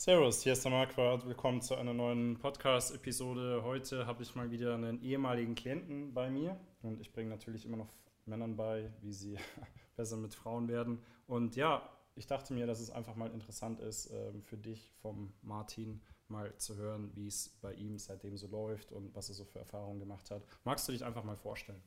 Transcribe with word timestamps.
Servus, 0.00 0.42
hier 0.42 0.54
ist 0.54 0.64
der 0.64 0.72
Marquardt. 0.72 1.26
Willkommen 1.26 1.60
zu 1.60 1.74
einer 1.74 1.92
neuen 1.92 2.38
Podcast-Episode. 2.38 3.62
Heute 3.62 4.06
habe 4.06 4.22
ich 4.22 4.34
mal 4.34 4.50
wieder 4.50 4.72
einen 4.72 5.02
ehemaligen 5.02 5.54
Klienten 5.54 6.14
bei 6.14 6.30
mir 6.30 6.58
und 6.80 7.02
ich 7.02 7.12
bringe 7.12 7.28
natürlich 7.28 7.66
immer 7.66 7.76
noch 7.76 7.92
Männern 8.24 8.56
bei, 8.56 8.90
wie 9.02 9.12
sie 9.12 9.36
besser 9.96 10.16
mit 10.16 10.34
Frauen 10.34 10.68
werden. 10.68 11.02
Und 11.26 11.54
ja, 11.54 11.86
ich 12.14 12.26
dachte 12.26 12.54
mir, 12.54 12.66
dass 12.66 12.80
es 12.80 12.90
einfach 12.90 13.14
mal 13.14 13.30
interessant 13.30 13.78
ist 13.78 14.10
ähm, 14.10 14.40
für 14.42 14.56
dich 14.56 14.90
vom 15.02 15.34
Martin 15.42 16.00
mal 16.28 16.56
zu 16.56 16.76
hören, 16.76 17.10
wie 17.14 17.26
es 17.26 17.50
bei 17.60 17.74
ihm 17.74 17.98
seitdem 17.98 18.38
so 18.38 18.46
läuft 18.46 18.92
und 18.92 19.14
was 19.14 19.28
er 19.28 19.34
so 19.34 19.44
für 19.44 19.58
Erfahrungen 19.58 20.00
gemacht 20.00 20.30
hat. 20.30 20.42
Magst 20.64 20.88
du 20.88 20.92
dich 20.92 21.04
einfach 21.04 21.24
mal 21.24 21.36
vorstellen? 21.36 21.82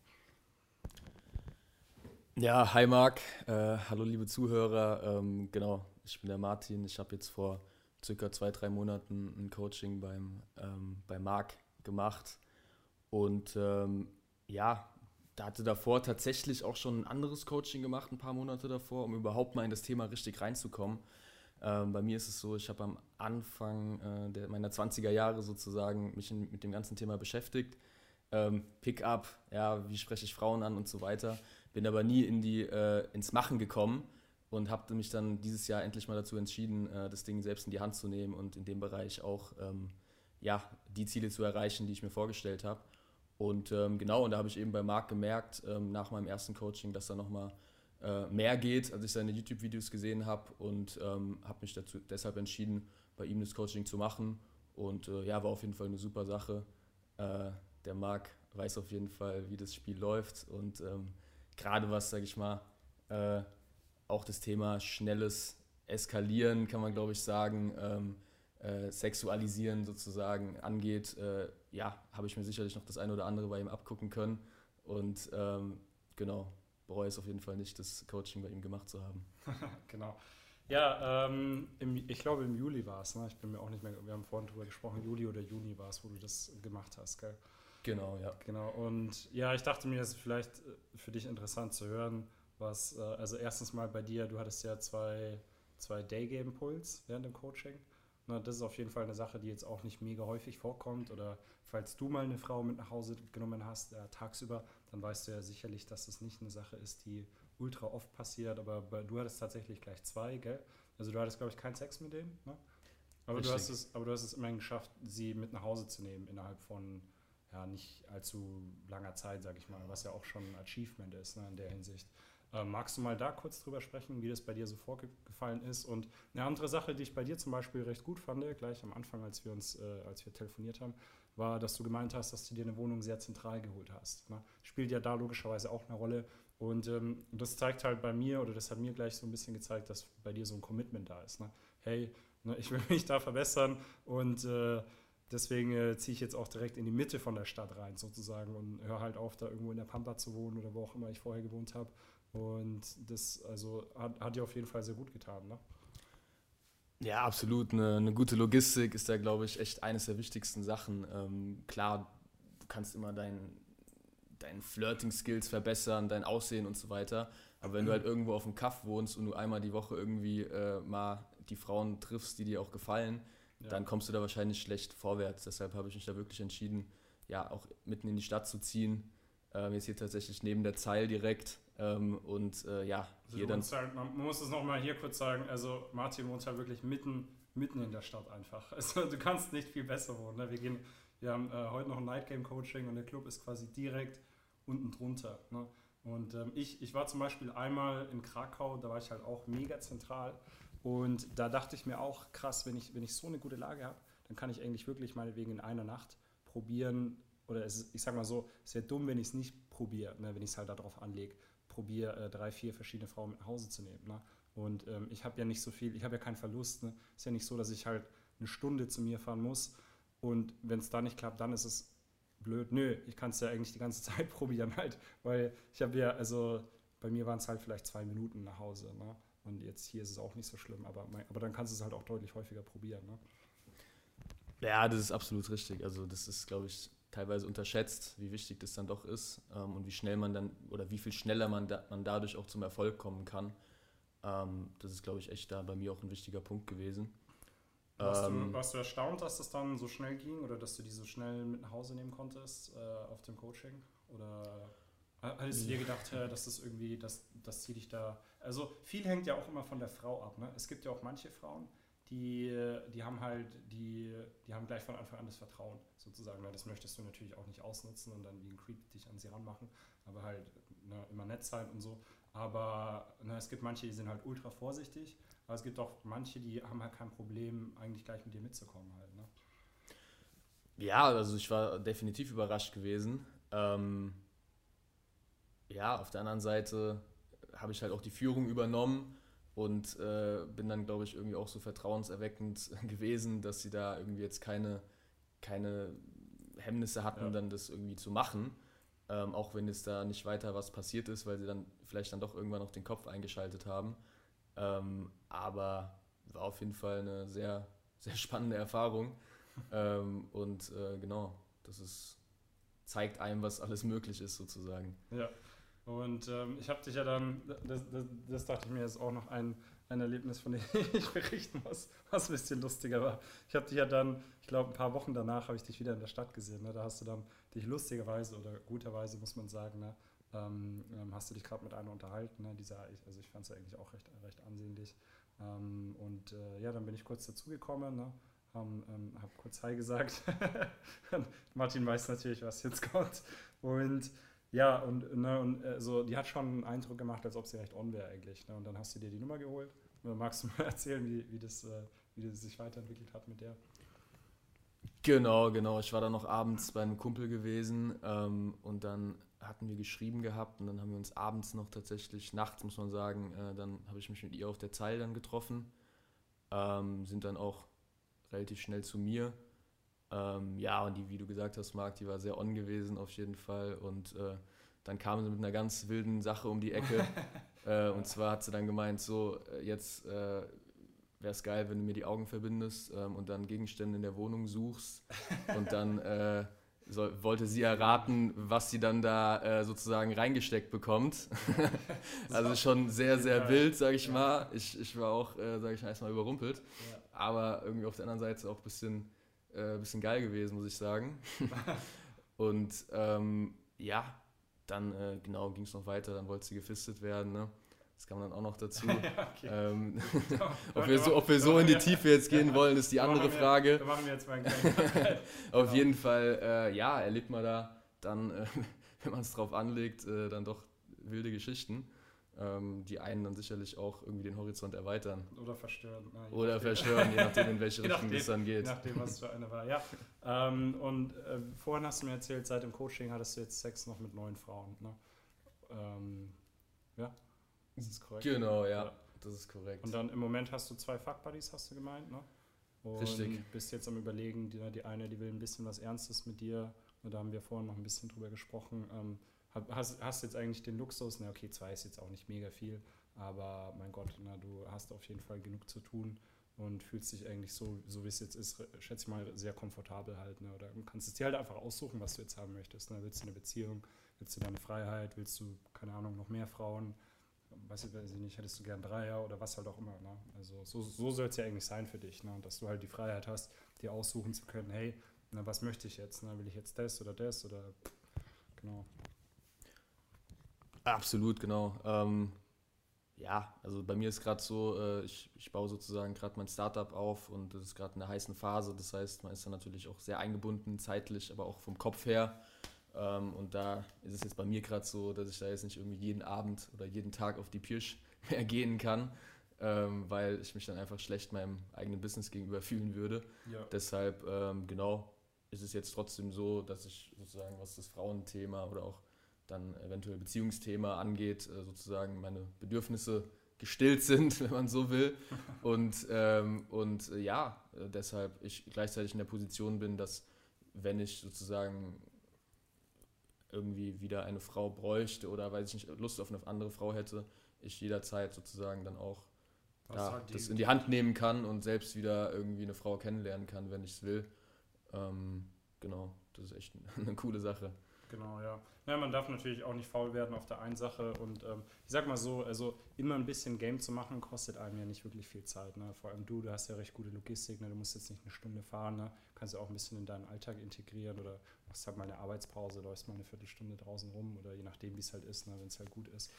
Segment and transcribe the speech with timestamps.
[2.35, 5.01] Ja, hi Marc, äh, hallo liebe Zuhörer.
[5.17, 6.85] Ähm, genau, ich bin der Martin.
[6.85, 7.59] Ich habe jetzt vor
[8.03, 12.37] circa zwei, drei Monaten ein Coaching beim, ähm, bei Marc gemacht.
[13.09, 14.07] Und ähm,
[14.47, 14.89] ja,
[15.35, 19.15] da hatte davor tatsächlich auch schon ein anderes Coaching gemacht, ein paar Monate davor, um
[19.15, 20.99] überhaupt mal in das Thema richtig reinzukommen.
[21.61, 25.41] Ähm, bei mir ist es so, ich habe am Anfang äh, der, meiner 20er Jahre
[25.43, 27.77] sozusagen mich in, mit dem ganzen Thema beschäftigt.
[28.31, 31.39] Ähm, Pickup, ja, wie spreche ich Frauen an und so weiter.
[31.71, 34.03] Bin aber nie in die, äh, ins Machen gekommen
[34.53, 37.71] und habe mich dann dieses Jahr endlich mal dazu entschieden, äh, das Ding selbst in
[37.71, 39.89] die Hand zu nehmen und in dem Bereich auch ähm,
[40.41, 40.63] ja,
[40.95, 42.79] die Ziele zu erreichen, die ich mir vorgestellt habe.
[43.39, 46.53] Und ähm, genau, und da habe ich eben bei Marc gemerkt, ähm, nach meinem ersten
[46.53, 47.51] Coaching, dass da nochmal
[48.03, 52.37] äh, mehr geht, als ich seine YouTube-Videos gesehen habe und ähm, habe mich dazu, deshalb
[52.37, 54.39] entschieden, bei ihm das Coaching zu machen.
[54.75, 56.63] Und äh, ja, war auf jeden Fall eine super Sache.
[57.17, 57.49] Äh,
[57.85, 61.07] der Marc weiß auf jeden Fall, wie das Spiel läuft und ähm,
[61.57, 62.61] gerade was, sage ich mal,
[63.09, 63.41] äh,
[64.07, 68.15] auch das Thema schnelles Eskalieren, kann man glaube ich sagen, ähm,
[68.59, 73.47] äh, Sexualisieren sozusagen angeht, äh, ja, habe ich mir sicherlich noch das eine oder andere
[73.47, 74.39] bei ihm abgucken können.
[74.85, 75.79] Und ähm,
[76.15, 76.51] genau,
[76.87, 79.25] bereue es auf jeden Fall nicht, das Coaching bei ihm gemacht zu haben.
[79.87, 80.17] genau.
[80.69, 83.27] Ja, ähm, im, ich glaube im Juli war es, ne?
[83.27, 85.89] Ich bin mir auch nicht mehr, wir haben vorhin drüber gesprochen, Juli oder Juni war
[85.89, 87.37] es, wo du das gemacht hast, gell?
[87.83, 88.33] Genau, ja.
[88.45, 92.27] Genau, und ja, ich dachte mir, es ist vielleicht äh, für dich interessant zu hören,
[92.63, 95.39] was, äh, also erstens mal bei dir, du hattest ja zwei,
[95.77, 97.79] zwei Day-Game-Puls während dem Coaching.
[98.25, 101.11] Na, das ist auf jeden Fall eine Sache, die jetzt auch nicht mega häufig vorkommt.
[101.11, 105.27] Oder falls du mal eine Frau mit nach Hause genommen hast, äh, tagsüber, dann weißt
[105.27, 107.27] du ja sicherlich, dass das nicht eine Sache ist, die
[107.59, 108.59] ultra oft passiert.
[108.59, 110.63] Aber bei, du hattest tatsächlich gleich zwei, gell?
[110.97, 112.57] Also du hattest, glaube ich, keinen Sex mit denen, ne?
[113.25, 116.01] Aber du, hast es, aber du hast es immerhin geschafft, sie mit nach Hause zu
[116.01, 117.01] nehmen innerhalb von
[117.53, 121.37] ja, nicht allzu langer Zeit, sage ich mal, was ja auch schon ein Achievement ist
[121.37, 122.09] ne, in der Hinsicht.
[122.53, 125.85] Äh, magst du mal da kurz drüber sprechen, wie das bei dir so vorgefallen ist?
[125.85, 128.93] Und eine andere Sache, die ich bei dir zum Beispiel recht gut fand, gleich am
[128.93, 130.93] Anfang, als wir uns, äh, als wir telefoniert haben,
[131.35, 134.29] war, dass du gemeint hast, dass du dir eine Wohnung sehr zentral geholt hast.
[134.29, 134.43] Ne?
[134.61, 136.25] Spielt ja da logischerweise auch eine Rolle.
[136.59, 139.53] Und ähm, das zeigt halt bei mir, oder das hat mir gleich so ein bisschen
[139.53, 141.39] gezeigt, dass bei dir so ein Commitment da ist.
[141.39, 141.51] Ne?
[141.81, 144.81] Hey, ne, ich will mich da verbessern und äh,
[145.31, 148.55] deswegen äh, ziehe ich jetzt auch direkt in die Mitte von der Stadt rein sozusagen
[148.55, 151.09] und höre halt auf, da irgendwo in der Pampa zu wohnen oder wo auch immer
[151.09, 151.89] ich vorher gewohnt habe
[152.33, 155.57] und das also hat, hat dir auf jeden Fall sehr gut getan, ne?
[156.99, 157.73] Ja, absolut.
[157.73, 161.05] Eine, eine gute Logistik ist da, glaube ich, echt eines der wichtigsten Sachen.
[161.13, 162.11] Ähm, klar,
[162.59, 163.63] du kannst immer deinen
[164.39, 167.31] dein Flirting-Skills verbessern, dein Aussehen und so weiter.
[167.61, 170.41] Aber wenn du halt irgendwo auf dem Kaff wohnst und du einmal die Woche irgendwie
[170.41, 173.21] äh, mal die Frauen triffst, die dir auch gefallen,
[173.59, 173.69] ja.
[173.69, 175.45] dann kommst du da wahrscheinlich schlecht vorwärts.
[175.45, 176.85] Deshalb habe ich mich da wirklich entschieden,
[177.27, 179.09] ja, auch mitten in die Stadt zu ziehen.
[179.53, 181.59] Ähm, jetzt hier tatsächlich neben der Zeil direkt.
[181.79, 183.61] Ähm, und äh, ja, also hier dann.
[183.61, 187.81] Halt, man muss es nochmal hier kurz sagen, also Martin wohnt halt wirklich mitten, mitten
[187.81, 188.71] in der Stadt einfach.
[188.75, 190.37] Also du kannst nicht viel besser wohnen.
[190.37, 190.51] Ne?
[190.51, 190.79] Wir gehen,
[191.19, 194.19] wir haben äh, heute noch ein Night Game Coaching und der Club ist quasi direkt
[194.65, 195.39] unten drunter.
[195.49, 195.67] Ne?
[196.03, 199.47] Und ähm, ich, ich war zum Beispiel einmal in Krakau, da war ich halt auch
[199.47, 200.37] mega zentral.
[200.83, 203.85] Und da dachte ich mir auch, krass, wenn ich, wenn ich so eine gute Lage
[203.85, 203.97] habe,
[204.27, 207.17] dann kann ich eigentlich wirklich meinetwegen in einer Nacht probieren,
[207.47, 210.35] oder es, ich sag mal so, es wäre dumm, wenn ich es nicht probiere, ne,
[210.35, 211.35] wenn ich es halt darauf anlege,
[211.73, 214.05] probiere äh, drei, vier verschiedene Frauen mit nach Hause zu nehmen.
[214.05, 214.21] Ne?
[214.55, 216.83] Und ähm, ich habe ja nicht so viel, ich habe ja keinen Verlust.
[216.83, 216.93] Ne?
[217.15, 218.05] Ist ja nicht so, dass ich halt
[218.39, 219.75] eine Stunde zu mir fahren muss
[220.21, 221.91] und wenn es da nicht klappt, dann ist es
[222.39, 222.71] blöd.
[222.71, 226.11] Nö, ich kann es ja eigentlich die ganze Zeit probieren halt, weil ich habe ja,
[226.11, 226.63] also
[226.99, 228.93] bei mir waren es halt vielleicht zwei Minuten nach Hause.
[228.97, 229.15] Ne?
[229.43, 231.81] Und jetzt hier ist es auch nicht so schlimm, aber, aber dann kannst du es
[231.81, 233.05] halt auch deutlich häufiger probieren.
[233.05, 233.19] Ne?
[234.61, 235.83] Ja, das ist absolut richtig.
[235.83, 239.85] Also das ist, glaube ich, teilweise unterschätzt, wie wichtig das dann doch ist ähm, und
[239.85, 242.97] wie schnell man dann oder wie viel schneller man, da, man dadurch auch zum Erfolg
[242.97, 243.55] kommen kann.
[244.23, 247.13] Ähm, das ist, glaube ich, echt da bei mir auch ein wichtiger Punkt gewesen.
[247.97, 250.83] Warst, ähm, du, warst du erstaunt, dass das dann so schnell ging oder dass du
[250.83, 253.81] die so schnell mit nach Hause nehmen konntest äh, auf dem Coaching?
[254.09, 254.73] Oder
[255.21, 258.19] Hattest du dir gedacht, dass das irgendwie, das, das zieht dich da.
[258.41, 260.37] Also viel hängt ja auch immer von der Frau ab.
[260.37, 260.51] Ne?
[260.53, 261.69] Es gibt ja auch manche Frauen,
[262.13, 264.13] die, die haben halt, die,
[264.47, 266.43] die haben gleich von Anfang an das Vertrauen sozusagen.
[266.51, 269.29] Das möchtest du natürlich auch nicht ausnutzen und dann wie ein Creep dich an sie
[269.29, 269.67] ranmachen,
[270.05, 270.45] aber halt
[270.83, 271.99] ne, immer nett sein und so.
[272.33, 275.17] Aber ne, es gibt manche, die sind halt ultra vorsichtig
[275.47, 278.95] Aber es gibt auch manche, die haben halt kein Problem, eigentlich gleich mit dir mitzukommen
[278.97, 279.15] halt.
[279.15, 279.27] Ne?
[280.77, 283.25] Ja, also ich war definitiv überrascht gewesen.
[283.51, 284.13] Ähm,
[285.67, 287.01] ja, auf der anderen Seite
[287.55, 289.17] habe ich halt auch die Führung übernommen
[289.55, 294.21] und äh, bin dann, glaube ich, irgendwie auch so vertrauenserweckend gewesen, dass sie da irgendwie
[294.21, 294.81] jetzt keine,
[295.41, 295.95] keine
[296.57, 297.29] Hemmnisse hatten, ja.
[297.29, 298.55] dann das irgendwie zu machen.
[299.09, 302.21] Ähm, auch wenn es da nicht weiter was passiert ist, weil sie dann vielleicht dann
[302.21, 303.95] doch irgendwann noch den Kopf eingeschaltet haben.
[304.55, 307.67] Ähm, aber war auf jeden Fall eine sehr,
[307.99, 309.15] sehr spannende Erfahrung.
[309.71, 312.17] ähm, und äh, genau, das ist,
[312.85, 314.97] zeigt einem, was alles möglich ist, sozusagen.
[315.11, 315.29] Ja.
[315.85, 319.11] Und ähm, ich habe dich ja dann, das, das, das, dachte ich mir, ist auch
[319.11, 319.55] noch ein,
[319.89, 320.61] ein Erlebnis, von dem
[320.93, 323.19] ich berichten muss, was ein bisschen lustiger war.
[323.49, 325.93] Ich habe dich ja dann, ich glaube, ein paar Wochen danach habe ich dich wieder
[325.93, 326.63] in der Stadt gesehen.
[326.63, 326.71] Ne?
[326.71, 329.95] Da hast du dann dich lustigerweise oder guterweise, muss man sagen, ne?
[330.33, 332.43] ähm, ähm hast du dich gerade mit einer unterhalten.
[332.43, 332.55] Ne?
[332.55, 334.95] Dieser, also ich fand es eigentlich auch recht, recht ansehnlich.
[335.41, 337.95] Ähm, und äh, ja, dann bin ich kurz dazugekommen.
[337.97, 338.13] Ne?
[338.53, 340.23] haben, ähm, hab kurz Hi gesagt.
[341.55, 343.23] Martin weiß natürlich, was jetzt kommt.
[343.61, 344.11] Und
[344.53, 347.57] ja, und, ne, und äh, so, die hat schon einen Eindruck gemacht, als ob sie
[347.57, 348.47] recht on wäre eigentlich.
[348.47, 348.55] Ne?
[348.55, 349.73] Und dann hast du dir die Nummer geholt.
[350.03, 351.83] Magst du mal erzählen, wie, wie, das, äh,
[352.15, 353.57] wie das sich weiterentwickelt hat mit der?
[355.01, 355.79] Genau, genau.
[355.79, 360.21] Ich war dann noch abends bei einem Kumpel gewesen ähm, und dann hatten wir geschrieben
[360.21, 363.79] gehabt und dann haben wir uns abends noch tatsächlich, nachts muss man sagen, äh, dann
[363.87, 365.71] habe ich mich mit ihr auf der Zeile dann getroffen.
[366.51, 367.67] Ähm, sind dann auch
[368.31, 369.33] relativ schnell zu mir
[370.13, 373.09] ähm, ja, und die, wie du gesagt hast, Marc, die war sehr on gewesen auf
[373.11, 373.73] jeden Fall.
[373.75, 374.35] Und äh,
[374.83, 377.05] dann kam sie mit einer ganz wilden Sache um die Ecke.
[377.65, 380.09] äh, und zwar hat sie dann gemeint, so, äh, jetzt äh,
[381.19, 384.15] wäre es geil, wenn du mir die Augen verbindest ähm, und dann Gegenstände in der
[384.15, 385.03] Wohnung suchst.
[385.57, 386.45] Und dann äh,
[386.85, 391.29] so, wollte sie erraten, was sie dann da äh, sozusagen reingesteckt bekommt.
[392.29, 394.47] also schon sehr, sehr wild, sage ich mal.
[394.51, 396.61] Ich, ich war auch, äh, sage ich mal, erstmal überrumpelt.
[397.13, 399.12] Aber irgendwie auf der anderen Seite auch ein bisschen
[399.53, 401.19] äh, bisschen geil gewesen, muss ich sagen.
[402.37, 404.03] und ähm, ja,
[404.67, 407.33] dann äh, genau ging es noch weiter, dann wollte sie gefistet werden.
[407.33, 407.49] Ne?
[407.95, 408.87] Das kam dann auch noch dazu.
[408.87, 408.95] ja,
[409.35, 409.49] okay.
[409.49, 410.01] ähm,
[410.73, 413.31] ob, wir so, ob wir so in die Tiefe jetzt gehen wollen, ist die andere
[413.31, 413.79] wir, Frage.
[413.79, 414.51] Da machen wir jetzt mal einen Auf
[415.51, 415.73] genau.
[415.73, 418.45] jeden Fall, äh, ja, erlebt man da dann, äh,
[419.03, 420.63] wenn man es drauf anlegt, äh, dann doch
[420.97, 421.87] wilde Geschichten
[422.39, 425.27] ähm, die einen dann sicherlich auch irgendwie den Horizont erweitern.
[425.41, 426.09] Oder verstören.
[426.13, 426.67] Na, Oder nachdem.
[426.67, 428.65] verstören, je nachdem, in welche Richtung es dann geht.
[428.65, 429.81] Je nachdem, was für eine war, ja.
[430.23, 433.85] Ähm, und äh, vorhin hast du mir erzählt, seit dem Coaching hattest du jetzt Sex
[433.87, 434.75] noch mit neun Frauen.
[434.79, 434.95] Ne?
[435.69, 436.33] Ähm,
[436.97, 437.15] ja,
[437.75, 438.23] ist das korrekt?
[438.23, 438.91] Genau, ja, ja,
[439.21, 439.83] das ist korrekt.
[439.83, 442.23] Und dann im Moment hast du zwei Fuck Buddies, hast du gemeint, ne?
[442.83, 443.39] Und Richtig.
[443.51, 446.73] bist jetzt am überlegen, die, die eine, die will ein bisschen was Ernstes mit dir.
[447.01, 448.89] Und da haben wir vorhin noch ein bisschen drüber gesprochen.
[448.93, 449.19] Ähm,
[449.69, 452.81] Hast, hast jetzt eigentlich den Luxus, na okay, zwei ist jetzt auch nicht mega viel,
[453.15, 456.17] aber mein Gott, na, du hast auf jeden Fall genug zu tun
[456.57, 460.17] und fühlst dich eigentlich so, so wie es jetzt ist, schätze ich mal, sehr komfortabel
[460.17, 460.39] halt.
[460.41, 460.53] Ne?
[460.53, 462.91] Oder kannst es dir halt einfach aussuchen, was du jetzt haben möchtest.
[462.91, 462.97] Ne?
[463.01, 463.85] Willst du eine Beziehung,
[464.19, 466.93] willst du deine Freiheit, willst du, keine Ahnung, noch mehr Frauen,
[467.67, 469.99] weiß ich, weiß ich nicht, hättest du gern Dreier oder was halt auch immer.
[470.01, 470.17] Ne?
[470.37, 472.37] Also so, so soll es ja eigentlich sein für dich, ne?
[472.41, 473.51] dass du halt die Freiheit hast,
[473.81, 474.93] dir aussuchen zu können, hey,
[475.31, 476.21] na, was möchte ich jetzt?
[476.23, 476.37] Ne?
[476.37, 477.73] Will ich jetzt das oder das oder
[478.55, 478.85] genau.
[480.83, 481.75] Absolut, genau.
[481.83, 482.31] Ähm,
[483.17, 486.91] ja, also bei mir ist gerade so, äh, ich, ich baue sozusagen gerade mein Startup
[486.93, 488.73] auf und das ist gerade in der heißen Phase.
[488.75, 492.41] Das heißt, man ist dann natürlich auch sehr eingebunden, zeitlich, aber auch vom Kopf her.
[492.95, 495.77] Ähm, und da ist es jetzt bei mir gerade so, dass ich da jetzt nicht
[495.77, 497.99] irgendwie jeden Abend oder jeden Tag auf die Pirsch
[498.29, 499.11] mehr gehen kann,
[499.61, 503.21] ähm, weil ich mich dann einfach schlecht meinem eigenen Business gegenüber fühlen würde.
[503.51, 503.63] Ja.
[503.71, 505.13] Deshalb, ähm, genau,
[505.51, 509.01] ist es jetzt trotzdem so, dass ich sozusagen, was das Frauenthema oder auch
[509.47, 513.23] dann eventuell Beziehungsthema angeht, äh, sozusagen meine Bedürfnisse
[513.57, 515.15] gestillt sind, wenn man so will.
[515.61, 520.25] Und, ähm, und äh, ja, äh, deshalb ich gleichzeitig in der Position bin, dass
[520.73, 522.01] wenn ich sozusagen
[523.51, 527.25] irgendwie wieder eine Frau bräuchte oder weiß ich nicht, Lust auf eine andere Frau hätte,
[527.61, 529.23] ich jederzeit sozusagen dann auch
[529.93, 533.69] ja, das in die Hand nehmen kann und selbst wieder irgendwie eine Frau kennenlernen kann,
[533.69, 534.27] wenn ich es will.
[534.91, 535.45] Ähm,
[535.79, 537.71] genau, das ist echt eine coole Sache.
[538.13, 538.61] Genau, ja.
[538.85, 538.95] ja.
[538.95, 542.05] Man darf natürlich auch nicht faul werden auf der einen Sache und ähm, ich sag
[542.05, 545.43] mal so, also immer ein bisschen Game zu machen, kostet einem ja nicht wirklich viel
[545.45, 545.77] Zeit.
[545.77, 545.95] Ne?
[545.99, 547.69] Vor allem du, du hast ja recht gute Logistik, ne?
[547.69, 549.11] du musst jetzt nicht eine Stunde fahren, ne?
[549.33, 552.81] kannst ja auch ein bisschen in deinen Alltag integrieren oder machst halt mal eine Arbeitspause,
[552.81, 555.55] läufst mal eine Viertelstunde draußen rum oder je nachdem, wie es halt ist, ne?
[555.59, 556.31] wenn es halt gut ist.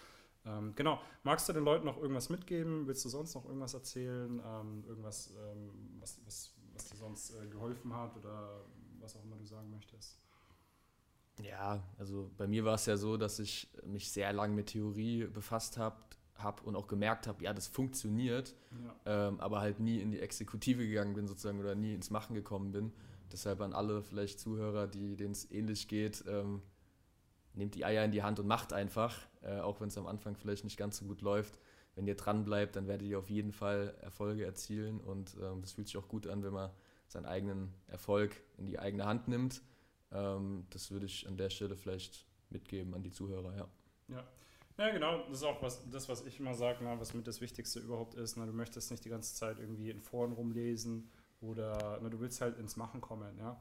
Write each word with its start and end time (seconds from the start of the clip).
Ähm, 0.47 0.75
genau, 0.77 1.01
magst 1.25 1.49
du 1.49 1.53
den 1.55 1.65
Leuten 1.65 1.87
noch 1.87 1.97
irgendwas 1.97 2.29
mitgeben? 2.29 2.87
Willst 2.87 3.05
du 3.05 3.09
sonst 3.09 3.35
noch 3.35 3.47
irgendwas 3.47 3.75
erzählen? 3.75 4.41
Ähm, 4.47 4.85
irgendwas, 4.87 5.35
ähm, 5.37 5.97
was, 5.99 6.21
was, 6.25 6.55
was 6.73 6.85
dir 6.85 6.97
sonst 6.99 7.35
äh, 7.35 7.49
geholfen 7.49 7.93
hat 7.97 8.17
oder 8.17 8.61
was 9.01 9.17
auch 9.17 9.25
immer 9.25 9.35
du 9.35 9.45
sagen 9.45 9.73
möchtest? 9.73 10.24
Ja, 11.43 11.83
also 11.99 12.31
bei 12.37 12.47
mir 12.47 12.65
war 12.65 12.75
es 12.75 12.87
ja 12.87 12.97
so, 12.97 13.17
dass 13.17 13.39
ich 13.39 13.69
mich 13.85 14.11
sehr 14.13 14.33
lange 14.33 14.55
mit 14.55 14.69
Theorie 14.69 15.25
befasst 15.25 15.79
habe 15.79 15.97
habe 16.39 16.63
und 16.63 16.77
auch 16.77 16.87
gemerkt 16.87 17.27
habe, 17.27 17.45
ja, 17.45 17.53
das 17.53 17.67
funktioniert, 17.67 18.55
ja. 19.07 19.29
ähm, 19.29 19.41
aber 19.41 19.61
halt 19.61 19.81
nie 19.81 20.01
in 20.01 20.11
die 20.11 20.21
Exekutive 20.21 20.87
gegangen 20.87 21.15
bin 21.15 21.29
sozusagen 21.29 21.61
oder 21.61 21.75
nie 21.75 21.95
ins 21.95 22.11
Machen 22.11 22.35
gekommen 22.35 22.73
bin. 22.73 22.93
Deshalb 23.33 23.61
an 23.61 23.73
alle 23.73 24.03
vielleicht 24.03 24.41
Zuhörer, 24.41 24.87
die 24.87 25.17
denen 25.17 25.33
es 25.33 25.51
ähnlich 25.51 25.89
geht, 25.89 26.25
ähm, 26.29 26.63
nehmt 27.55 27.75
die 27.75 27.85
Eier 27.85 28.05
in 28.05 28.11
die 28.11 28.23
Hand 28.23 28.41
und 28.41 28.47
macht 28.47 28.73
einfach, 28.73 29.17
äh, 29.43 29.61
auch 29.61 29.81
wenn 29.81 29.89
es 29.89 29.99
am 29.99 30.07
Anfang 30.07 30.37
vielleicht 30.37 30.65
nicht 30.65 30.77
ganz 30.77 30.99
so 30.99 31.05
gut 31.05 31.21
läuft. 31.21 31.59
Wenn 31.95 32.07
ihr 32.07 32.17
dran 32.17 32.45
bleibt, 32.45 32.75
dann 32.75 32.89
werdet 32.89 33.07
ihr 33.07 33.19
auf 33.19 33.31
jeden 33.31 33.53
Fall 33.53 33.95
Erfolge 34.01 34.45
erzielen 34.45 35.01
und 35.01 35.37
ähm, 35.41 35.63
das 35.63 35.73
fühlt 35.73 35.87
sich 35.87 35.97
auch 35.97 36.09
gut 36.09 36.27
an, 36.27 36.43
wenn 36.43 36.53
man 36.53 36.71
seinen 37.07 37.27
eigenen 37.27 37.73
Erfolg 37.87 38.43
in 38.59 38.67
die 38.67 38.79
eigene 38.79 39.05
Hand 39.05 39.29
nimmt. 39.29 39.63
Ähm, 40.15 40.67
das 40.71 40.91
würde 40.91 41.07
ich 41.07 41.27
an 41.29 41.37
der 41.37 41.51
Stelle 41.51 41.77
vielleicht 41.77 42.27
mitgeben 42.51 42.95
an 42.95 43.03
die 43.03 43.11
Zuhörer, 43.11 43.55
ja. 43.57 43.69
Ja. 44.09 44.25
Ja, 44.77 44.91
genau, 44.91 45.19
das 45.29 45.39
ist 45.39 45.45
auch 45.45 45.63
was, 45.63 45.89
das, 45.89 46.09
was 46.09 46.27
ich 46.27 46.41
immer 46.41 46.55
sage, 46.55 46.85
was 46.99 47.15
mit 47.15 47.29
das 47.29 47.41
Wichtigste 47.41 47.79
überhaupt 47.79 48.15
ist. 48.15 48.37
Na, 48.37 48.45
du 48.45 48.53
möchtest 48.53 48.91
nicht 48.91 49.05
die 49.05 49.09
ganze 49.09 49.35
Zeit 49.35 49.61
irgendwie 49.61 49.89
in 49.91 50.01
Foren 50.01 50.33
rumlesen 50.33 51.09
oder 51.41 52.01
na, 52.03 52.09
du 52.09 52.19
willst 52.19 52.41
halt 52.41 52.59
ins 52.59 52.77
Machen 52.77 53.01
kommen, 53.01 53.39
ja. 53.39 53.61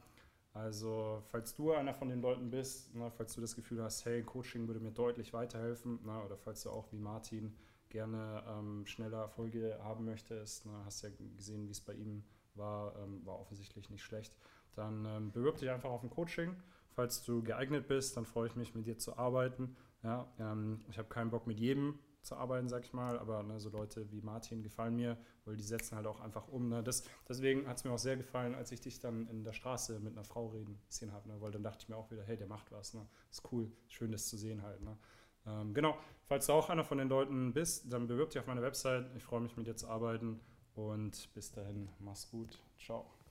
Also, 0.54 1.22
falls 1.28 1.56
du 1.56 1.72
einer 1.72 1.94
von 1.94 2.10
den 2.10 2.22
Leuten 2.22 2.50
bist, 2.50 2.92
na, 2.96 3.10
falls 3.12 3.34
du 3.36 3.42
das 3.42 3.56
Gefühl 3.56 3.84
hast, 3.84 4.06
hey, 4.06 4.24
Coaching 4.24 4.68
würde 4.68 4.80
mir 4.80 4.92
deutlich 4.92 5.34
weiterhelfen, 5.34 6.00
na, 6.04 6.24
oder 6.24 6.38
falls 6.38 6.64
du 6.64 6.72
auch 6.72 6.92
wie 6.92 6.98
Martin 6.98 7.56
gerne 7.90 8.44
ähm, 8.48 8.86
schneller 8.88 9.20
Erfolge 9.20 9.80
haben 9.84 10.06
möchtest, 10.06 10.66
na, 10.66 10.84
hast 10.86 11.04
ja 11.04 11.10
gesehen, 11.36 11.68
wie 11.68 11.72
es 11.72 11.82
bei 11.82 11.94
ihm 11.94 12.24
war, 12.56 12.96
ähm, 13.00 13.24
war 13.26 13.40
offensichtlich 13.40 13.90
nicht 13.90 14.04
schlecht, 14.04 14.36
dann 14.76 15.06
ähm, 15.06 15.32
bewirb 15.32 15.58
dich 15.58 15.70
einfach 15.70 15.90
auf 15.90 16.04
ein 16.04 16.10
Coaching. 16.10 16.56
Falls 16.92 17.24
du 17.24 17.42
geeignet 17.44 17.88
bist, 17.88 18.18
dann 18.18 18.26
freue 18.26 18.48
ich 18.48 18.56
mich, 18.56 18.76
mit 18.76 18.86
dir 18.86 18.98
zu 18.98 19.18
arbeiten. 19.18 19.76
Ja, 20.04 20.28
ähm, 20.40 20.82
ich 20.90 20.98
habe 20.98 21.10
keinen 21.10 21.32
Bock 21.32 21.48
mit 21.48 21.60
jedem 21.60 22.00
zu 22.24 22.36
arbeiten, 22.36 22.70
sag 22.70 22.86
ich 22.86 22.94
mal, 22.94 23.20
aber 23.20 23.44
ne, 23.44 23.60
so 23.60 23.70
Leute 23.70 24.10
wie 24.12 24.22
Martin 24.22 24.64
gefallen 24.64 24.96
mir, 24.96 25.18
weil 25.46 25.58
die 25.58 25.64
setzen 25.64 25.96
halt 25.96 26.08
auch 26.08 26.22
einfach 26.22 26.48
um. 26.48 26.70
Ne? 26.70 26.82
Das, 26.82 27.04
deswegen 27.28 27.68
hat 27.68 27.78
es 27.78 27.84
mir 27.84 27.92
auch 27.92 28.00
sehr 28.00 28.16
gefallen, 28.16 28.56
als 28.56 28.72
ich 28.72 28.80
dich 28.82 29.00
dann 29.00 29.28
in 29.28 29.44
der 29.44 29.54
Straße 29.54 30.00
mit 30.00 30.14
einer 30.14 30.24
Frau 30.24 30.48
reden 30.48 30.80
sehen 30.88 31.12
habe, 31.12 31.28
ne? 31.28 31.36
weil 31.42 31.52
dann 31.52 31.64
dachte 31.64 31.80
ich 31.82 31.90
mir 31.90 31.98
auch 31.98 32.10
wieder, 32.12 32.24
hey, 32.24 32.38
der 32.38 32.48
macht 32.48 32.72
was, 32.72 32.94
ne? 32.94 33.06
ist 33.30 33.44
cool, 33.52 33.72
schön 33.88 34.12
das 34.12 34.28
zu 34.28 34.38
sehen 34.38 34.62
halt. 34.64 34.82
Ne? 34.82 34.98
Ähm, 35.46 35.74
genau, 35.74 35.98
falls 36.26 36.46
du 36.46 36.54
auch 36.54 36.70
einer 36.70 36.86
von 36.86 36.98
den 36.98 37.10
Leuten 37.10 37.54
bist, 37.54 37.92
dann 37.92 38.08
bewirb 38.08 38.30
dich 38.30 38.40
auf 38.40 38.48
meiner 38.48 38.62
Website. 38.62 39.06
Ich 39.16 39.24
freue 39.24 39.42
mich 39.42 39.58
mit 39.58 39.68
dir 39.68 39.76
zu 39.76 39.90
arbeiten 39.90 40.40
und 40.76 41.34
bis 41.34 41.52
dahin, 41.52 41.90
mach's 42.00 42.30
gut, 42.30 42.60
ciao. 42.80 43.23